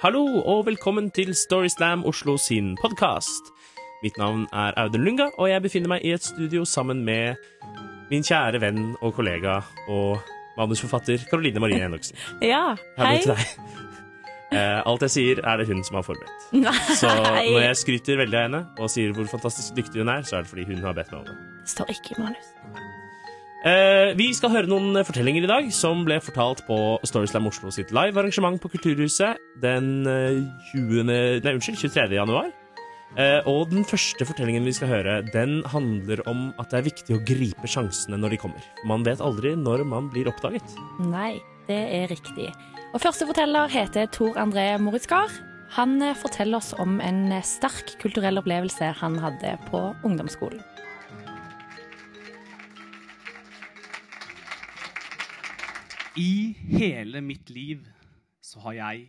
[0.00, 3.50] Hallo og velkommen til Storyslam Oslo sin podkast.
[4.00, 7.36] Mitt navn er Audun Lunga, og jeg befinner meg i et studio sammen med
[8.08, 9.58] min kjære venn og kollega
[9.92, 10.22] og
[10.56, 12.16] manusforfatter Karoline Marie Enoksen.
[12.52, 13.20] Ja, hei.
[14.50, 16.48] Eh, alt jeg sier, er det hun som har forberedt.
[16.64, 16.72] Nei.
[16.96, 20.40] Så når jeg skryter veldig av henne og sier hvor fantastisk dyktig hun er, så
[20.40, 21.36] er det fordi hun har bedt meg om det.
[21.60, 22.50] Det står ikke i manus.
[23.60, 27.90] Eh, vi skal høre noen fortellinger i dag som ble fortalt på Storyslam Oslo sitt
[27.92, 30.40] live-arrangement på Kulturhuset den eh,
[30.72, 31.04] 20.
[31.10, 32.06] Nei, unnskyld, 23.
[32.16, 32.48] januar.
[33.18, 37.18] Eh, og den første fortellingen vi skal høre, den handler om at det er viktig
[37.18, 38.72] å gripe sjansene når de kommer.
[38.88, 40.76] Man vet aldri når man blir oppdaget.
[41.10, 41.34] Nei,
[41.68, 42.48] det er riktig.
[42.94, 45.36] Og første forteller heter Tor André Moritzgard.
[45.76, 50.64] Han eh, forteller oss om en eh, sterk kulturell opplevelse han hadde på ungdomsskolen.
[56.20, 57.86] I hele mitt liv
[58.44, 59.06] så har jeg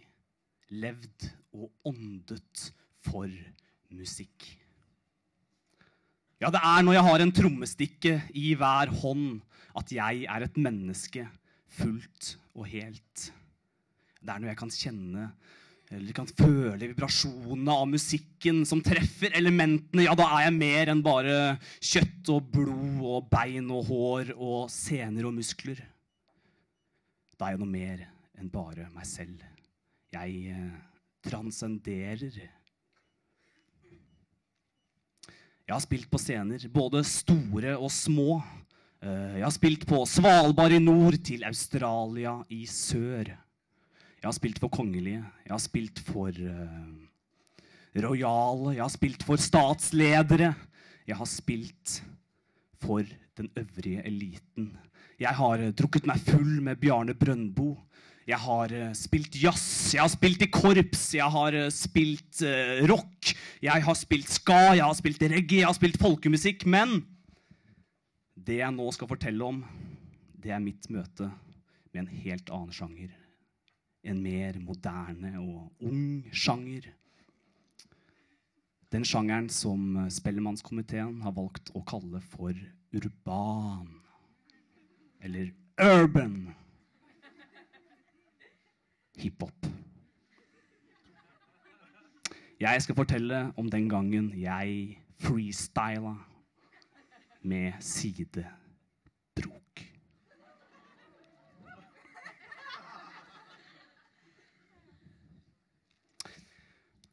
[0.71, 2.69] levd og åndet
[3.03, 3.27] for
[3.91, 4.45] musikk.
[6.41, 9.41] Ja, det er når jeg har en trommestikke i hver hånd
[9.77, 11.25] at jeg er et menneske
[11.71, 13.27] fullt og helt.
[14.21, 15.27] Det er når jeg kan kjenne
[15.91, 20.05] eller kan føle vibrasjonene av musikken som treffer elementene.
[20.05, 24.69] Ja, da er jeg mer enn bare kjøtt og blod og bein og hår og
[24.71, 25.81] sener og muskler.
[27.41, 28.01] Da er jeg noe mer
[28.37, 29.39] enn bare meg selv.
[30.13, 30.73] Jeg eh,
[31.25, 32.35] transcenderer.
[35.65, 38.35] Jeg har spilt på scener, både store og små.
[39.01, 43.33] Eh, jeg har spilt på Svalbard i nord til Australia i sør.
[43.33, 46.91] Jeg har spilt for kongelige, jeg har spilt for uh,
[48.05, 50.51] rojale, jeg har spilt for statsledere.
[51.09, 52.03] Jeg har spilt
[52.85, 53.01] for
[53.33, 54.75] den øvrige eliten.
[55.21, 57.75] Jeg har eh, drukket meg full med Bjarne Brøndbo.
[58.25, 62.81] Jeg har eh, spilt jazz, jeg har spilt i korps, jeg har eh, spilt uh,
[62.89, 63.33] rock.
[63.61, 66.65] Jeg har spilt ska, jeg har spilt reggae, jeg har spilt folkemusikk.
[66.65, 67.03] Men
[68.33, 69.61] det jeg nå skal fortelle om,
[70.41, 71.29] det er mitt møte
[71.91, 73.13] med en helt annen sjanger.
[74.01, 76.89] En mer moderne og ung sjanger.
[78.91, 82.57] Den sjangeren som Spellemannskomiteen har valgt å kalle for
[82.97, 84.00] urban.
[85.21, 85.47] Eller
[85.81, 86.55] urban.
[89.17, 89.65] Hiphop.
[92.59, 96.15] Jeg skal fortelle om den gangen jeg freestyla
[97.41, 98.51] med sidebrok.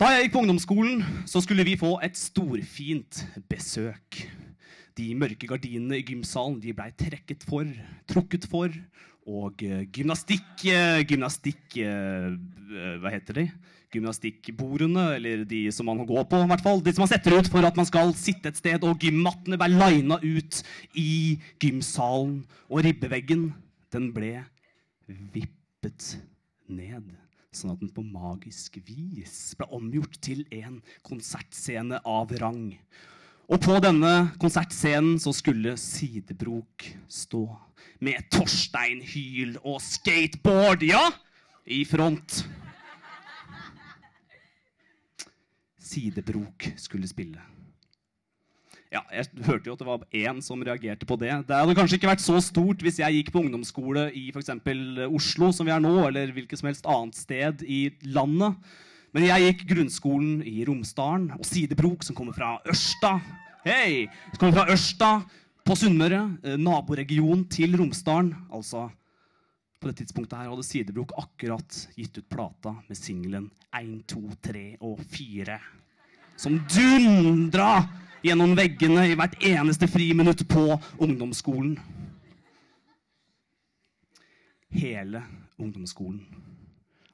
[0.01, 4.28] Da jeg gikk på ungdomsskolen, så skulle vi få et storfint besøk.
[4.99, 7.69] De mørke gardinene i gymsalen de blei trekket for,
[8.11, 8.75] trukket for,
[9.29, 12.31] og eh, gymnastikk eh, Gymnastikk eh,
[13.03, 13.45] Hva heter de?
[13.93, 16.83] Gymnastikkbordene, eller de som man går på, i hvert fall.
[16.85, 19.69] De som man setter ut for at man skal sitte et sted, og gymmattene ble
[19.73, 20.59] lina ut
[20.93, 22.43] i gymsalen.
[22.69, 23.47] Og ribbeveggen,
[23.95, 24.35] den ble
[25.09, 26.19] vippet
[26.69, 27.15] ned
[27.57, 32.75] sånn at den på magisk vis ble omgjort til en konsertscene av rang.
[33.49, 37.47] Og på denne konsertscenen så skulle Sidebrok stå
[38.05, 41.07] med Torsteinhyl og skateboard, ja,
[41.65, 42.43] i front.
[45.81, 47.41] Sidebrok skulle spille.
[48.93, 51.33] Ja, jeg hørte jo at det var én som reagerte på det.
[51.49, 54.53] Det hadde kanskje ikke vært så stort hvis jeg gikk på ungdomsskole i f.eks.
[55.09, 57.81] Oslo, som vi er nå, eller hvilket som helst annet sted i
[58.13, 58.61] landet.
[59.17, 63.17] Men jeg gikk grunnskolen i Romsdalen, og Sidebrok, som kommer fra Ørsta
[63.65, 64.07] Hei!
[64.31, 65.09] Som kommer fra Ørsta
[65.67, 68.31] på Sunnmøre, eh, naboregion til Romsdalen.
[68.55, 68.87] Altså,
[69.81, 74.63] på det tidspunktet her hadde Sidebrok akkurat gitt ut plata med singelen 1, 2, 3
[74.81, 75.59] og 4.
[76.37, 77.89] Som dundra
[78.23, 81.75] gjennom veggene i hvert eneste friminutt på ungdomsskolen.
[84.71, 85.25] Hele
[85.59, 86.23] ungdomsskolen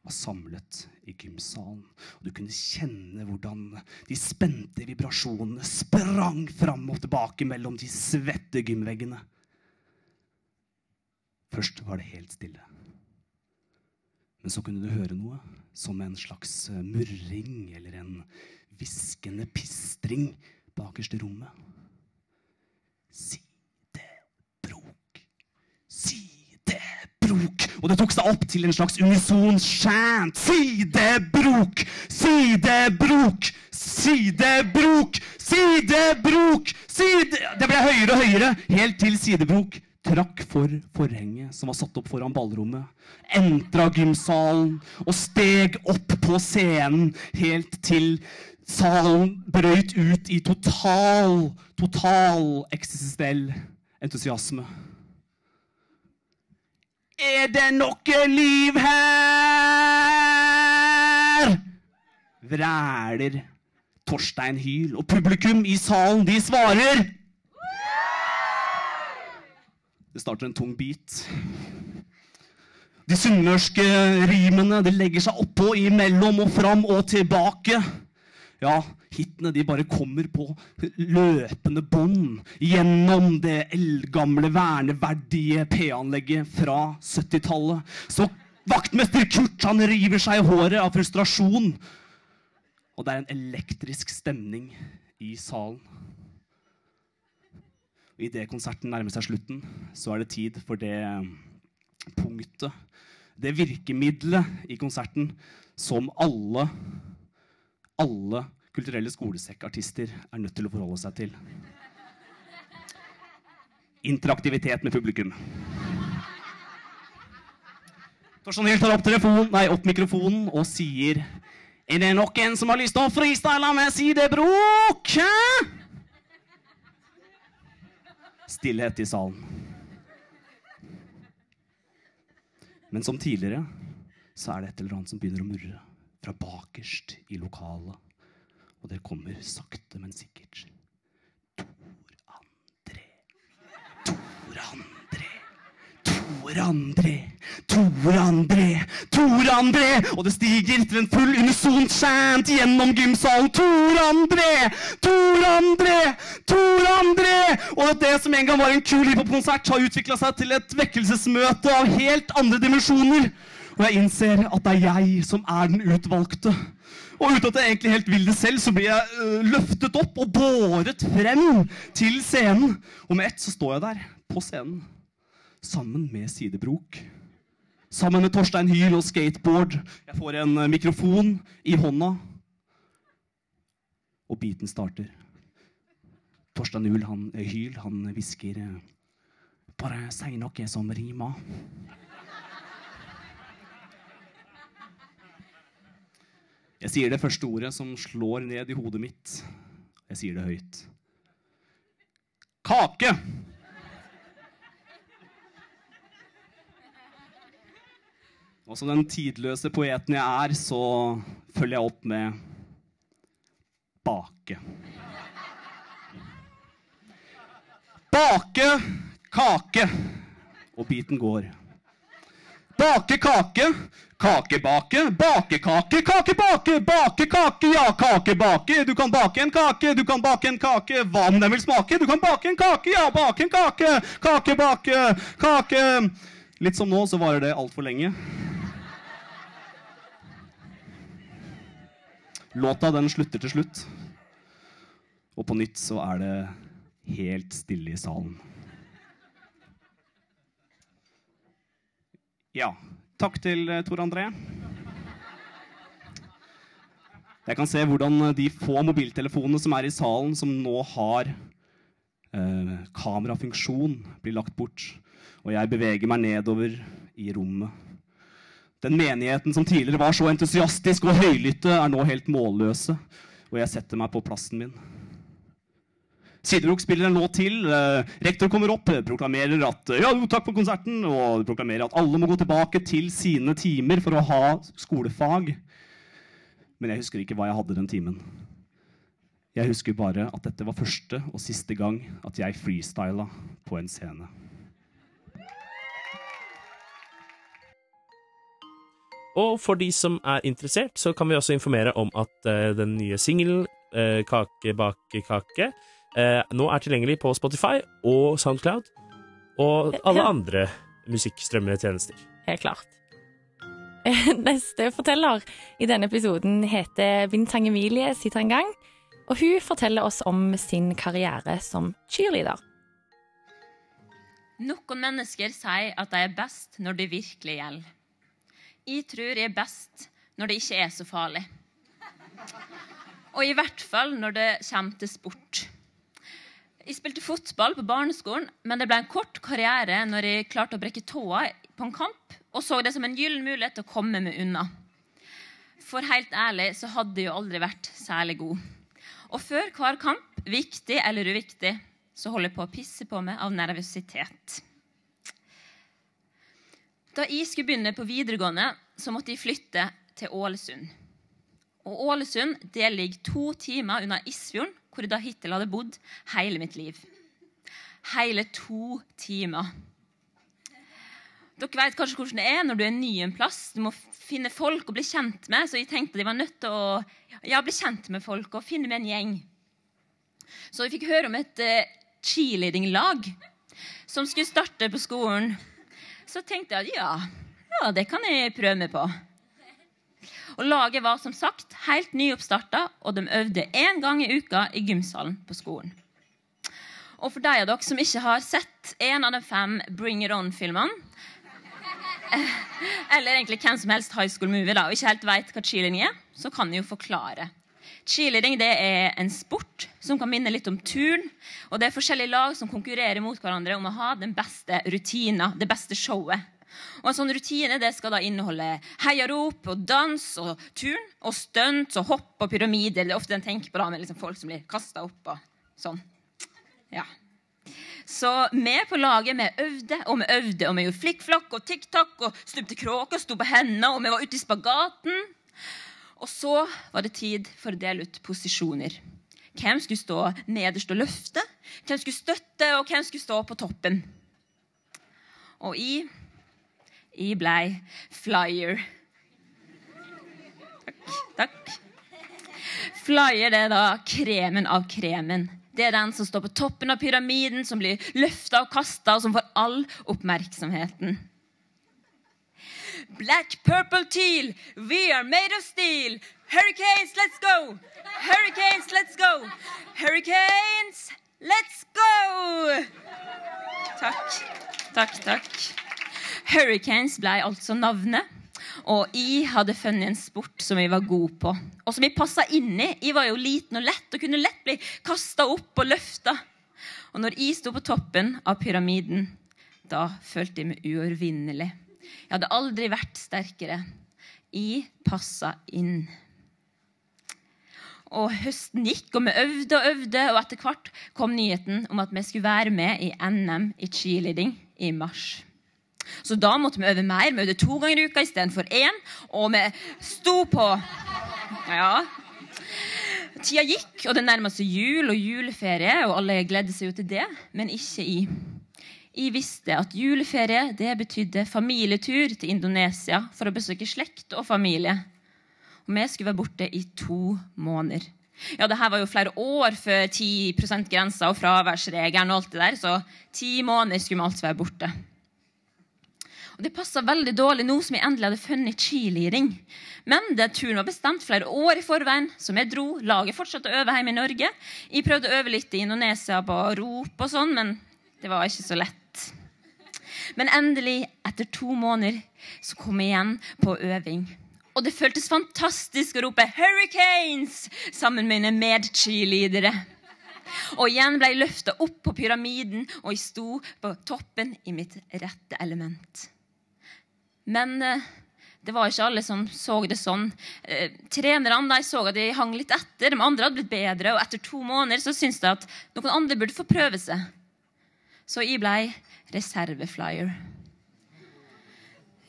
[0.04, 1.84] var samlet i gymsalen.
[2.18, 8.62] Og du kunne kjenne hvordan de spente vibrasjonene sprang fram og tilbake mellom de svette
[8.66, 9.20] gymveggene.
[11.54, 12.62] Først var det helt stille.
[14.44, 15.38] Men så kunne du høre noe,
[15.74, 18.24] som en slags eh, murring eller en
[18.76, 20.36] hviskende pistring
[20.76, 21.48] bakerst i rommet.
[23.14, 23.52] Sidebrok,
[25.88, 27.73] sidebrok.
[27.84, 30.38] Og det tok seg opp til en slags unison chant.
[30.40, 37.42] Sidebrok, sidebrok, sidebrok, sidebrok, side...
[37.60, 42.08] Det ble høyere og høyere, helt til Sidebrok trakk for forhenget som var satt opp
[42.12, 42.84] foran ballrommet,
[43.36, 48.18] entra gymsalen og steg opp på scenen helt til
[48.68, 51.50] salen brøyt ut i total,
[51.80, 53.46] total eksistensiell
[54.04, 54.64] entusiasme.
[57.24, 59.94] Er det noe liv her?
[62.44, 63.40] Vræler
[64.04, 67.04] Torstein Hyl, og publikum i salen, de svarer
[70.12, 71.30] Det starter en tung bit.
[73.08, 73.82] De sunnmørske
[74.30, 77.80] rimene de legger seg oppå, imellom og fram og tilbake.
[78.62, 78.76] Ja,
[79.14, 80.46] hitene de bare kommer på
[80.98, 87.84] løpende bånd gjennom det eldgamle, verneverdige P-anlegget fra 70-tallet.
[88.08, 88.28] Så
[88.70, 91.72] vaktmester Kurt han river seg i håret av frustrasjon.
[92.94, 94.70] Og det er en elektrisk stemning
[95.22, 95.80] i salen.
[98.14, 99.62] Og Idet konserten nærmer seg slutten,
[99.96, 100.94] så er det tid for det
[102.14, 102.70] punktet,
[103.34, 105.32] det virkemidlet i konserten
[105.74, 106.68] som alle,
[107.98, 111.34] alle kulturelle skolesekkartister er nødt til å forholde seg til.
[114.04, 115.30] Interaktivitet med publikum.
[118.44, 121.22] Torstein Hyl tar opp, telefon, nei, opp mikrofonen og sier
[121.88, 125.14] Er det noen som har lyst til å freestyle med sidebrok?
[128.48, 129.40] Stillhet i salen.
[132.92, 133.64] Men som tidligere
[134.36, 135.80] så er det et eller annet som begynner å murre
[136.24, 138.03] fra bakerst i lokalet.
[138.84, 140.66] Og det kommer sakte, men sikkert.
[141.56, 141.78] Tor
[142.28, 142.98] André.
[144.04, 145.30] Tor André.
[146.04, 147.24] Tor André.
[147.66, 148.68] Tor André.
[149.10, 149.88] Tor André.
[150.18, 153.48] Og det stiger til en full unison chant gjennom gymsalen.
[153.50, 154.52] Tor André.
[155.00, 155.98] Tor André.
[156.46, 157.40] Tor André.
[157.80, 161.72] Og det som en gang var en kul hiphop-konsert, har utvikla seg til et vekkelsesmøte
[161.72, 163.32] av helt andre dimensjoner.
[163.78, 166.52] Og jeg innser at det er jeg som er den utvalgte.
[167.20, 170.18] Og uten at jeg egentlig helt vil det selv, så blir jeg øh, løftet opp
[170.18, 171.64] og båret frem
[171.94, 172.78] til scenen.
[173.08, 174.82] Og med ett så står jeg der på scenen
[175.64, 176.98] sammen med Sidebrok.
[177.90, 179.78] Sammen med Torstein Hyl og skateboard.
[180.06, 182.14] Jeg får en øh, mikrofon i hånda.
[184.28, 185.06] Og beaten starter.
[186.56, 187.30] Torstein Hyl, han,
[187.78, 188.82] han hvisker øh,
[189.74, 191.34] Bare si noe som rimer.
[196.84, 199.38] Jeg sier det første ordet som slår ned i hodet mitt.
[200.12, 200.80] Jeg sier det høyt.
[202.60, 203.14] Kake!
[208.68, 210.82] Og som den tidløse poeten jeg er, så
[211.56, 212.38] følger jeg opp med
[214.04, 214.60] bake.
[218.12, 218.70] Bake
[219.32, 219.88] kake.
[220.76, 221.48] Og biten går.
[222.84, 223.74] Bake kake,
[224.18, 228.84] kakebake, bakekake, kakebake, bake kake, ja, kakebake.
[228.84, 231.98] Du kan bake en kake, du kan bake en kake, hva om den vil smake?
[231.98, 233.88] Du kan bake en kake, ja, bake en kake,
[234.20, 235.00] kakebake,
[235.40, 235.82] kake.
[236.60, 238.12] Litt som nå, så varer det altfor lenge.
[242.54, 243.86] Låta, den slutter til slutt.
[245.40, 246.34] Og på nytt så er det
[247.16, 248.36] helt stille i salen.
[252.54, 252.68] Ja.
[253.18, 254.28] Takk til eh, Tor André.
[257.44, 262.76] Jeg kan se hvordan de få mobiltelefonene som er i salen, som nå har eh,
[262.94, 264.86] kamerafunksjon, blir lagt bort.
[265.42, 266.78] Og jeg beveger meg nedover
[267.18, 267.74] i rommet.
[268.86, 272.94] Den menigheten som tidligere var så entusiastisk og høylytte, er nå helt målløse.
[273.50, 274.93] Og jeg setter meg på plassen min.
[276.44, 277.62] Siderok spiller en låt til.
[277.64, 282.20] Eh, rektor kommer opp, proklamerer at ja, jo, takk for konserten, og proklamerer at alle
[282.20, 284.42] må gå tilbake til sine timer for å ha
[284.76, 285.54] skolefag.
[286.78, 288.20] Men jeg husker ikke hva jeg hadde den timen.
[289.54, 293.28] Jeg husker bare at dette var første og siste gang at jeg freestyla
[293.64, 294.28] på en scene.
[299.38, 302.96] Og for de som er interessert, så kan vi også informere om at eh, den
[302.98, 305.72] nye singelen eh, Kake bak kake
[306.16, 308.90] eh, nå er tilgjengelig på Spotify og Soundcloud
[309.58, 310.28] og alle Ja.
[310.30, 310.66] andre
[311.08, 312.16] musikkstrømmende tjenester.
[312.46, 312.86] Helt klart.
[314.44, 315.40] Neste forteller
[315.80, 318.68] i denne episoden heter Vintang Emilie Sitrangang,
[319.26, 322.58] Og hun forteller oss om sin karriere som cheerleader.
[324.60, 327.86] Noen mennesker sier at de er best når det virkelig gjelder.
[328.86, 331.40] Jeg tror jeg er best når det ikke er så farlig.
[333.32, 335.62] Og i hvert fall når det kommer til sport.
[336.84, 340.82] Jeg spilte fotball på barneskolen, men det ble en kort karriere når jeg klarte å
[340.82, 344.20] brekke tåa på en kamp og så det som en gyllen mulighet til å komme
[344.22, 344.66] meg unna.
[345.82, 348.60] For helt ærlig så hadde jeg jo aldri vært særlig god.
[349.34, 351.72] Og før hver kamp, viktig eller uviktig,
[352.14, 354.60] så holder jeg på å pisse på meg av nervøsitet.
[357.14, 359.88] Da jeg skulle begynne på videregående, så måtte jeg flytte
[360.18, 360.86] til Ålesund.
[361.84, 365.98] Og Ålesund det ligger to timer unna Isfjorden, hvor jeg da hittil hadde bodd
[366.32, 366.96] hele mitt liv.
[368.14, 369.72] Hele to timer.
[371.60, 373.58] Dere vet kanskje hvordan det er når du er ny en plass.
[373.74, 375.68] Du må finne folk å bli kjent med.
[375.70, 377.02] Så jeg tenkte de var nødt til å
[377.46, 379.36] ja, bli kjent med folk og finne med en gjeng.
[380.70, 381.84] Så jeg fikk høre om et uh,
[382.24, 383.28] cheerleading-lag
[384.10, 385.52] som skulle starte på skolen.
[386.26, 387.12] Så tenkte jeg at ja,
[387.78, 389.04] ja, det kan jeg prøve meg på.
[390.58, 394.84] Og Laget var som sagt helt nyoppstarta, og de øvde én gang i uka i
[394.86, 395.92] gymsalen på skolen.
[397.18, 400.34] Og for de av dere som ikke har sett en av de fem Bring It
[400.34, 400.92] On-filmene,
[403.14, 406.02] eller egentlig hvem som helst high school movie da, og ikke helt vet hva cheerleading
[406.06, 407.48] er, så kan jeg jo forklare.
[408.04, 411.24] Cheerleading det er en sport som kan minne litt om turn.
[411.70, 415.52] og Det er forskjellige lag som konkurrerer mot hverandre om å ha den beste rutina,
[415.56, 416.53] det beste showet.
[417.02, 418.68] Og En sånn rutine det skal da inneholde
[419.04, 423.04] heiarop og dans og turn og stunt og hopp og pyramider.
[423.04, 425.44] Det er ofte en tenker på da med liksom folk som blir kasta opp og
[425.80, 426.00] sånn.
[426.94, 427.06] Ja.
[428.04, 432.26] Så vi på laget vi øvde og vi øvde, og vi gjorde flikkflakk og tikk-takk
[432.28, 435.24] og stupte kråker, sto på hendene, og vi var ute i spagaten.
[436.20, 436.54] Og så
[436.92, 439.00] var det tid for å dele ut posisjoner.
[439.54, 441.42] Hvem skulle stå nederst og løfte?
[441.86, 444.00] Hvem skulle støtte, og hvem skulle stå på toppen?
[445.64, 446.08] Og jeg,
[447.14, 447.76] jeg blei
[448.12, 448.80] flyer.
[450.84, 451.04] Takk.
[451.38, 451.74] Takk.
[453.04, 455.48] Flyer det er da kremen av kremen.
[455.74, 459.24] Det er den som står på toppen av pyramiden, som blir løfta og kasta, og
[459.24, 459.80] som får all
[460.10, 461.18] oppmerksomheten.
[463.18, 466.18] Black, purple, teal, we are made of steel.
[466.48, 467.78] Hurricanes, let's go!
[468.04, 469.48] Hurricanes, let's go!
[469.94, 471.10] Hurricanes,
[471.42, 472.84] let's go!
[473.98, 474.30] Takk,
[474.94, 475.83] takk, takk.
[476.52, 478.26] Hurricanes ble altså navnet.
[478.90, 481.52] Og jeg hadde funnet en sport som jeg var god på,
[481.84, 482.90] og som jeg passa inn i.
[483.02, 486.36] Jeg var jo liten og lett og kunne lett bli kasta opp og løfta.
[487.14, 489.28] Og når jeg sto på toppen av pyramiden,
[489.90, 491.70] da følte jeg meg uovervinnelig.
[492.24, 493.78] Jeg hadde aldri vært sterkere.
[494.54, 496.04] Jeg passa inn.
[498.14, 502.14] Og høsten gikk, og vi øvde og øvde, og etter hvert kom nyheten om at
[502.14, 505.42] vi skulle være med i NM i cheerleading i mars.
[506.22, 507.32] Så da måtte vi øve mer.
[507.32, 509.00] Vi øvde to ganger i uka istedenfor én.
[509.32, 509.62] Og vi
[510.00, 510.68] sto på.
[511.68, 512.04] Ja.
[513.44, 517.08] Tida gikk, og det nærma seg jul og juleferie, og alle gledde seg jo til
[517.10, 518.18] det, men ikke i.
[519.14, 524.96] Jeg visste at juleferie det betydde familietur til Indonesia for å besøke slekt og familie.
[525.84, 528.06] Og vi skulle være borte i to måneder.
[528.58, 532.62] Ja, det her var jo flere år før 10 %-grensa og fraværsregelen og alt det
[532.62, 532.94] der, så
[533.32, 534.90] ti måneder skulle vi altså være borte.
[536.54, 539.48] Og Det passa veldig dårlig nå som jeg endelig hadde funnet cheerleading.
[540.06, 542.98] Men det turen var bestemt flere år i forveien, så vi dro.
[543.02, 544.50] Laget fortsatte å øve hjemme i Norge.
[544.92, 547.74] Jeg prøvde å øve litt i Indonesia på rop og sånn, men
[548.22, 549.24] det var ikke så lett.
[550.38, 552.20] Men endelig, etter to måneder,
[552.62, 554.22] så kom jeg igjen på øving.
[554.74, 559.72] Og det føltes fantastisk å rope 'Hurricanes' sammen med mine medcheerleadere.
[560.78, 564.96] Og igjen ble jeg løfta opp på pyramiden, og jeg sto på toppen i mitt
[565.12, 566.33] rette element.
[567.44, 568.04] Men eh,
[568.64, 570.30] det var ikke alle som så det sånn.
[570.62, 573.12] Eh, trenerne de så at de hang litt etter.
[573.12, 576.38] De andre hadde blitt bedre, og etter to måneder så syntes de at noen andre
[576.40, 577.20] burde få prøve seg.
[578.24, 578.88] Så jeg blei
[579.34, 580.32] reserveflyer.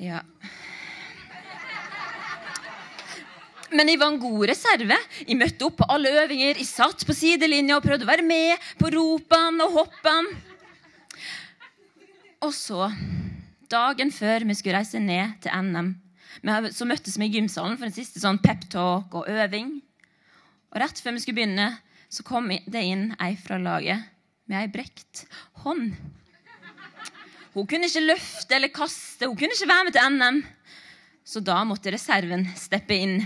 [0.01, 0.19] Ja.
[3.75, 4.97] Men jeg var en god reserve.
[5.23, 6.59] Jeg møtte opp på alle øvinger.
[6.59, 10.35] Jeg satt på sidelinja og prøvde å være med på ropene og hoppene.
[12.45, 12.89] Og så,
[13.71, 15.93] dagen før vi skulle reise ned til NM,
[16.75, 19.77] så møttes vi i gymsalen for en siste sånn peptalk og øving.
[20.73, 21.69] Og rett før vi skulle begynne,
[22.11, 24.03] så kom det inn ei fra laget
[24.45, 25.25] med ei brekt
[25.63, 25.95] hånd.
[27.55, 30.39] Hun kunne ikke løfte eller kaste, hun kunne ikke være med til NM.
[31.25, 33.21] Så da måtte reserven steppe inn.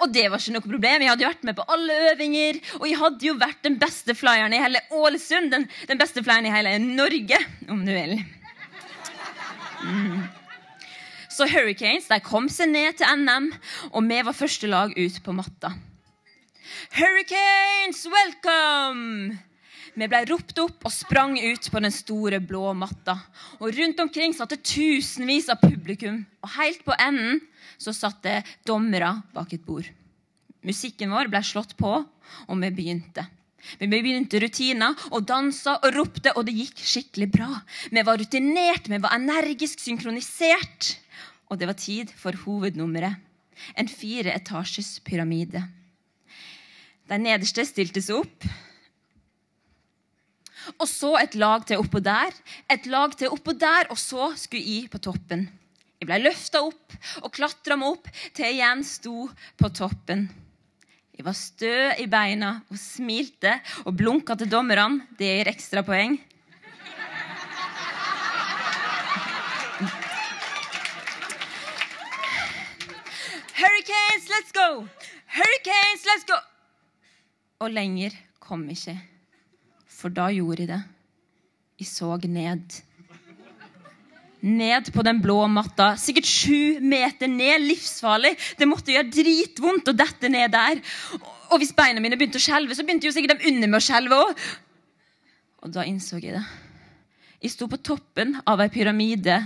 [0.00, 1.02] Og det var ikke noe problem.
[1.02, 2.60] Jeg hadde jo vært med på alle øvinger.
[2.78, 5.50] Og jeg hadde jo vært den beste flyeren i hele Ålesund.
[5.52, 8.16] Den, den beste flyeren i hele Norge, om du vil.
[11.30, 13.50] Så Hurricanes de kom seg ned til NM,
[13.94, 15.72] og vi var første lag ut på matta.
[16.96, 19.38] Hurricanes, welcome!
[19.94, 23.16] Vi ble ropt opp og sprang ut på den store blå matta.
[23.58, 26.22] Og rundt omkring satt det tusenvis av publikum.
[26.44, 27.40] Og helt på enden
[27.80, 29.88] så satt det dommere bak et bord.
[30.66, 31.92] Musikken vår ble slått på,
[32.46, 33.26] og vi begynte.
[33.80, 37.50] Vi begynte rutiner og dansa og ropte, og det gikk skikkelig bra.
[37.90, 40.94] Vi var rutinert, vi var energisk synkronisert.
[41.50, 43.18] Og det var tid for hovednummeret.
[43.76, 45.62] En fire etasjes pyramide.
[47.10, 48.46] De nederste stilte seg opp.
[50.78, 52.34] Og så et lag til oppå der,
[52.70, 55.48] et lag til oppå der, og så skulle jeg på toppen.
[56.00, 59.26] Jeg ble løfta opp og klatra meg opp til jeg igjen sto
[59.60, 60.28] på toppen.
[61.20, 63.50] Jeg var stø i beina og smilte
[63.84, 65.02] og blunka til dommerne.
[65.18, 66.14] Det gir ekstrapoeng.
[73.52, 74.88] Hurricanes, let's go!
[75.36, 76.40] Hurricanes, let's go!
[77.60, 78.96] Og lenger kom jeg ikke.
[80.00, 80.82] For da gjorde jeg det.
[81.84, 82.80] Jeg så ned.
[84.40, 85.92] Ned på den blå matta.
[86.00, 87.66] Sikkert sju meter ned.
[87.68, 88.32] Livsfarlig.
[88.56, 90.80] Det måtte gjøre dritvondt å dette ned der.
[91.50, 93.84] Og hvis beina mine begynte å skjelve, så begynte jo sikkert de under med å
[93.84, 94.44] skjelve òg.
[95.60, 96.44] Og da innså jeg det.
[97.40, 99.38] Jeg sto på toppen av ei pyramide,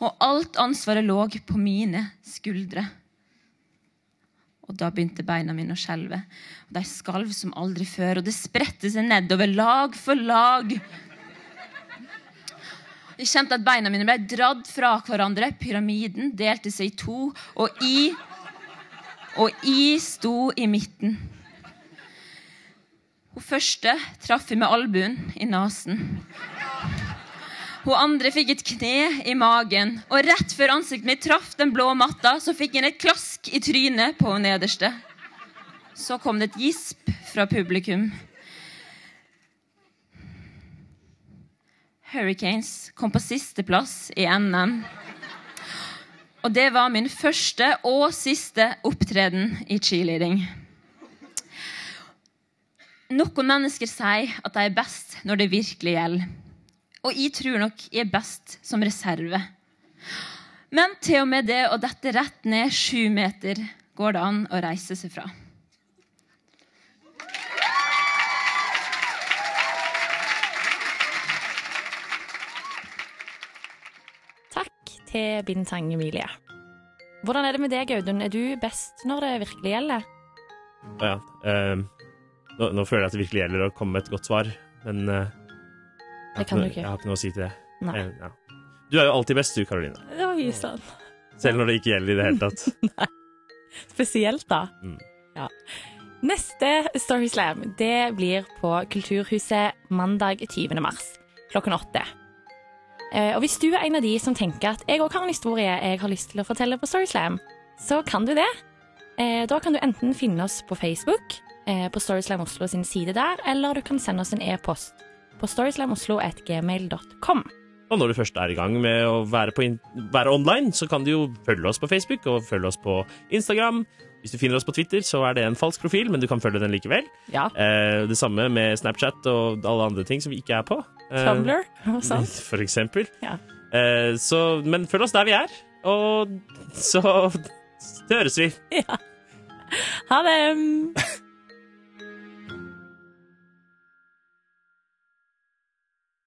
[0.00, 2.86] og alt ansvaret lå på mine skuldre.
[4.70, 6.22] Og da begynte beina mine å skjelve.
[6.68, 10.72] Og De skalv som aldri før, og det spredte seg nedover lag for lag.
[13.20, 15.50] Jeg kjente at beina mine ble dratt fra hverandre.
[15.60, 18.12] Pyramiden delte seg i to, og i
[19.38, 21.12] Og i sto i midten.
[23.30, 23.92] Hun første
[24.24, 26.00] traff jeg med albuen i nesen.
[27.84, 31.92] Hun andre fikk et kne i magen, og rett før ansiktet mitt traff den blå
[31.94, 34.90] matta, så fikk hun et klask i trynet på hun nederste.
[35.94, 38.10] Så kom det et gisp fra publikum.
[42.10, 44.80] Hurricanes kom på sisteplass i NM.
[46.42, 50.40] Og det var min første og siste opptreden i cheerleading.
[53.14, 56.26] Noen mennesker sier at de er best når det virkelig gjelder.
[57.06, 59.40] Og jeg tror nok jeg er best som reserve.
[60.74, 63.62] Men til og med det å dette rett ned sju meter
[63.98, 65.28] går det an å reise seg fra.
[75.10, 76.26] Til Bintang Emilie.
[77.26, 78.22] Hvordan er det med deg, Audun?
[78.24, 80.06] Er du best når det virkelig gjelder?
[81.02, 81.84] Ja, ehm,
[82.56, 84.48] nå, nå føler jeg at det virkelig gjelder å komme med et godt svar,
[84.86, 85.36] men eh,
[86.38, 87.52] jeg, har noe, jeg har ikke noe å si til det.
[87.84, 87.96] Nei.
[88.00, 88.32] Eh, ja.
[88.90, 90.08] Du er jo alltid best, du, Karoline.
[90.30, 90.82] Oi sann.
[91.40, 93.10] Selv når det ikke gjelder i det hele tatt.
[93.94, 94.64] Spesielt, da.
[94.82, 94.98] Mm.
[95.36, 95.46] Ja.
[96.26, 100.82] Neste Storyslam det blir på Kulturhuset mandag 20.
[100.84, 101.14] mars
[101.50, 102.02] klokken åtte.
[103.12, 105.28] Eh, Og hvis du er en av de som tenker at jeg òg har en
[105.28, 107.38] historie jeg har lyst til å fortelle på Storyslam,
[107.78, 108.46] så kan du det.
[109.18, 111.34] Eh, Da kan du enten finne oss på Facebook,
[111.66, 114.92] eh, på Storyslam Oslo sin side der, eller du kan sende oss en e-post
[115.40, 117.44] på storyslamoslo.gmail.com.
[117.90, 119.52] Og når du først er i gang med å være,
[120.14, 123.00] være online, så kan du jo følge oss på Facebook og følge oss på
[123.34, 123.82] Instagram.
[124.22, 126.42] Hvis du finner oss på Twitter, så er det en falsk profil, men du kan
[126.42, 127.08] følge den likevel.
[127.32, 127.48] Ja.
[127.56, 130.78] Eh, det samme med Snapchat og alle andre ting som vi ikke er på.
[131.10, 131.64] Eh, Tumblr
[132.04, 132.28] sånn.
[132.50, 133.08] For eksempel.
[133.24, 133.38] Ja.
[133.74, 135.56] Eh, så, men følg oss der vi er,
[135.88, 136.36] og
[136.76, 137.02] så
[138.12, 138.52] høres vi.
[140.10, 140.38] Ha det!